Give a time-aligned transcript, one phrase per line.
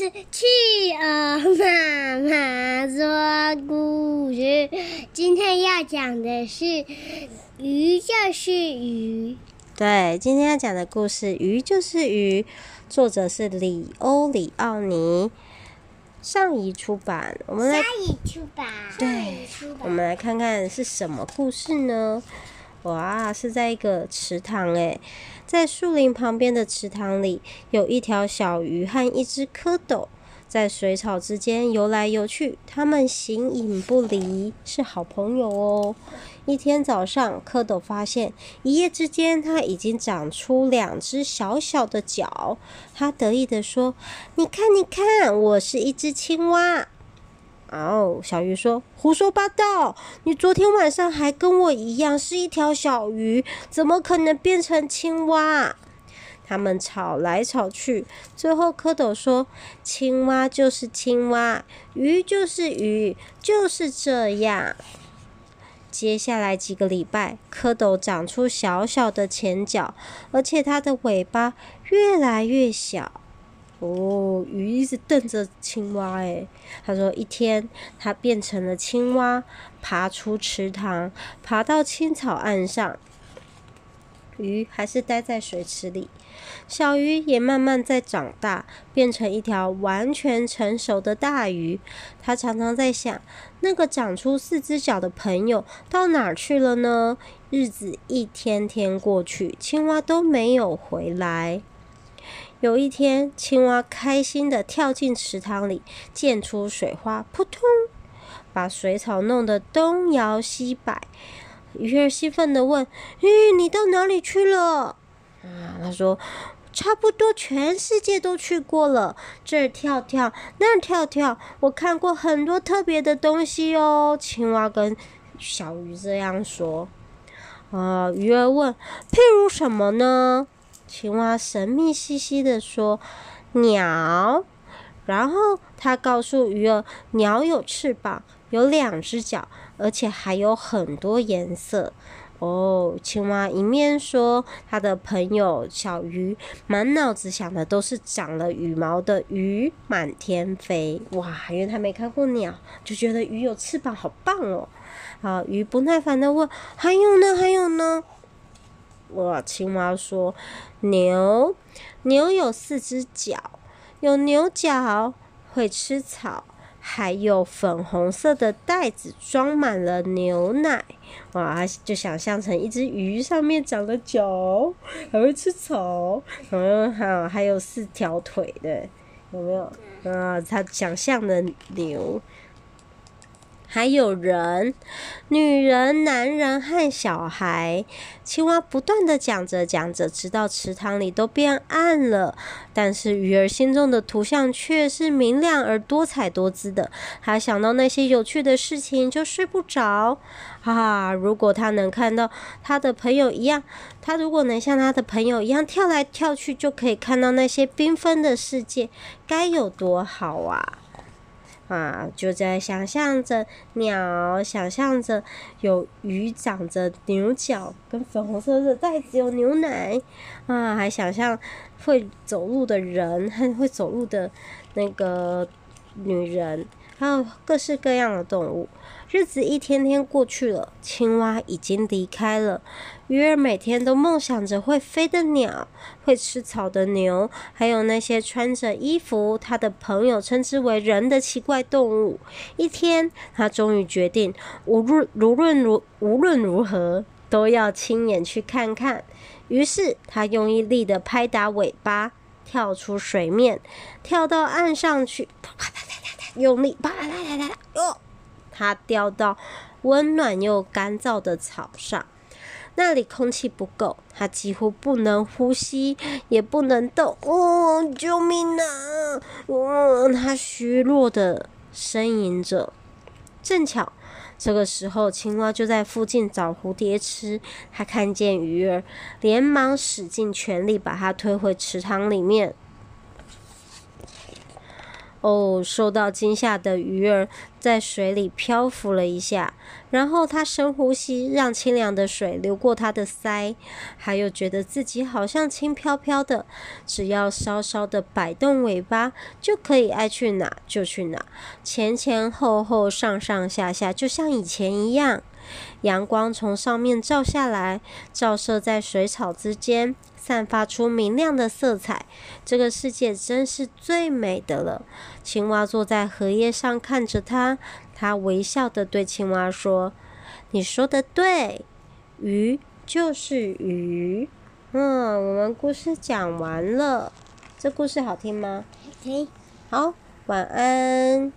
[0.00, 0.46] 是企
[0.98, 4.70] 鹅妈妈说故事。
[5.12, 6.86] 今天要讲的是
[7.58, 9.36] 鱼就是鱼。
[9.76, 12.40] 对，今天要讲的故事《鱼就是鱼》，
[12.88, 15.30] 作者是里欧里奥尼，
[16.22, 17.38] 上一出版。
[17.44, 18.66] 我们来上一出版。
[18.98, 19.46] 对，
[19.80, 22.22] 我们来看看是什么故事呢？
[22.84, 24.98] 哇，是在一个池塘诶，
[25.46, 30.08] 在树林旁边的池塘里，有一条小鱼和一只蝌蚪
[30.48, 35.94] 在水草之间游来游去，它们形影不离，是好朋友哦。
[36.46, 38.32] 一天早上，蝌蚪发现
[38.62, 42.56] 一夜之间，它已经长出两只小小的脚，
[42.94, 43.94] 它得意地说
[44.36, 46.88] ：“你看，你看，我是一只青蛙。”
[47.70, 49.94] 哦，小鱼说：“胡说八道！
[50.24, 55.76] 你昨天晚上还跟我一样是一条小鱼，怎么可能变成青蛙？”
[56.44, 58.04] 他们吵来吵去，
[58.34, 59.46] 最后蝌蚪说
[59.84, 64.74] ：“青蛙就是青蛙，鱼就是鱼，就是这样。”
[65.92, 69.94] 接下来几个礼拜，蝌蚪长出小小的前脚，
[70.32, 71.54] 而且它的尾巴
[71.90, 73.19] 越来越小。
[73.80, 76.46] 哦，鱼一直瞪着青蛙，诶，
[76.84, 79.42] 他说一天，它变成了青蛙，
[79.80, 81.10] 爬出池塘，
[81.42, 82.98] 爬到青草岸上。
[84.36, 86.08] 鱼还是待在水池里，
[86.66, 88.64] 小鱼也慢慢在长大，
[88.94, 91.78] 变成一条完全成熟的大鱼。
[92.22, 93.20] 它常常在想，
[93.60, 97.18] 那个长出四只脚的朋友到哪儿去了呢？
[97.50, 101.60] 日子一天天过去，青蛙都没有回来。
[102.60, 105.80] 有一天，青蛙开心地跳进池塘里，
[106.12, 107.62] 溅出水花，扑通，
[108.52, 111.00] 把水草弄得东摇西摆。
[111.72, 112.86] 鱼儿兴奋地问
[113.22, 114.96] ：“咦，你到哪里去了？”
[115.42, 116.18] 啊，他说
[116.70, 124.94] ：“差不多全世界都去过了，这儿跳跳，那儿跳跳，我看过很多特别的东西哦。”青蛙跟
[125.38, 126.86] 小鱼这样说。
[127.70, 128.74] 啊，鱼儿问
[129.10, 130.46] ：“譬如什么呢？”
[130.90, 132.98] 青蛙神秘兮兮地说
[133.54, 134.44] ：“鸟。”
[135.06, 139.46] 然后他告诉鱼儿：“鸟有翅膀，有两只脚，
[139.78, 141.92] 而且还有很多颜色。”
[142.40, 146.36] 哦，青蛙一面说，他的朋友小鱼
[146.66, 151.00] 满脑子想的都是长了羽毛的鱼满天飞。
[151.12, 152.52] 哇，因为他没看过鸟，
[152.82, 154.68] 就觉得鱼有翅膀好棒哦。
[155.22, 157.36] 好，鱼不耐烦地问：“还有呢？
[157.36, 158.02] 还有呢？”
[159.14, 159.42] 哇！
[159.42, 160.34] 青蛙说
[160.80, 161.54] ：“牛，
[162.02, 163.58] 牛有四只脚，
[164.00, 165.14] 有牛角，
[165.52, 166.44] 会吃草，
[166.78, 170.84] 还有粉红色的袋子装满了牛奶。”
[171.32, 171.66] 哇！
[171.84, 174.72] 就想象成一只鱼，上面长了脚，
[175.10, 178.88] 还会吃草，然后还有还有四条腿的，
[179.32, 179.72] 有没有？
[180.04, 181.44] 啊，他想象的
[181.74, 182.20] 牛。
[183.72, 184.74] 还有人、
[185.28, 187.84] 女人、男人和小孩。
[188.24, 192.36] 青蛙不断地讲着讲着，直到池塘里都变暗了。
[192.74, 196.90] 但是鱼儿心中的图像却是明亮而多彩多姿的。
[197.22, 200.18] 他想到那些有趣的事情，就睡不着。
[200.64, 202.28] 啊，如果他能看到
[202.64, 203.62] 他的朋友一样，
[204.02, 208.88] 他如果能像他的朋友一样跳来跳去，就可以看到那些缤纷的世界，
[209.28, 210.78] 该有多好啊！
[211.70, 215.22] 啊，就在想象着鸟，想象着
[215.60, 219.96] 有鱼长着牛角，跟粉红色的袋子有牛奶，
[220.48, 221.38] 啊，还想象
[221.84, 224.28] 会走路的人和会走路的
[224.74, 225.48] 那个
[225.94, 226.66] 女人，
[227.00, 228.68] 还有各式各样的动物。
[229.10, 232.60] 日子一天天过去了，青蛙已经离开了。
[233.06, 235.66] 鱼儿每天都梦想着会飞的鸟，
[236.04, 242.20] 会吃草的牛，还有那些穿着衣服，他的朋友称之为人的奇怪动物。
[242.58, 244.34] 一天，他终于决定，
[244.66, 249.02] 无论无论如无论如何，都要亲眼去看看。
[249.48, 252.12] 于是，他用力的拍打尾巴，
[252.44, 253.58] 跳出水面，
[254.02, 255.99] 跳到岸上去，啪啪啪，
[256.36, 257.96] 用力啪啪啪啪啪，哟！
[258.52, 259.36] 它掉到
[259.82, 262.04] 温暖又干燥的草上，
[262.74, 265.96] 那里空气不够，它几乎不能呼吸，
[266.28, 267.16] 也不能动。
[267.22, 269.20] 哦，救命啊！
[269.46, 272.72] 哦，它虚弱的呻吟着。
[273.42, 273.90] 正巧
[274.38, 277.40] 这个时候，青蛙就在附近找蝴蝶吃。
[277.72, 278.82] 它看见鱼儿，
[279.20, 282.54] 连忙使尽全力把它推回池塘里面。
[285.20, 287.28] 哦，受到惊吓的鱼儿
[287.58, 289.52] 在水里漂浮了一下，
[289.90, 293.54] 然后它深呼吸，让清凉的水流过它的鳃，
[293.98, 296.46] 还有觉得自己好像轻飘飘的，
[296.86, 301.26] 只要稍稍的摆动尾巴，就可以爱去哪就去哪，
[301.62, 305.22] 前前后后、上上下下，就像以前一样。
[305.82, 307.80] 阳光从上面照下来，
[308.12, 312.06] 照射在水草之间，散发出明亮的色彩。
[312.44, 314.82] 这个世界真是最美的了。
[315.22, 317.58] 青蛙坐在荷叶上看着它，
[317.94, 319.92] 它微笑地对青蛙说
[320.52, 321.64] ：“你说的对，
[322.20, 324.28] 鱼就是鱼。”
[324.72, 327.12] 嗯，我们故事讲完了。
[327.58, 328.64] 这故事好听吗？
[328.84, 329.26] 好听。
[329.68, 329.94] 好，
[330.26, 331.28] 晚安。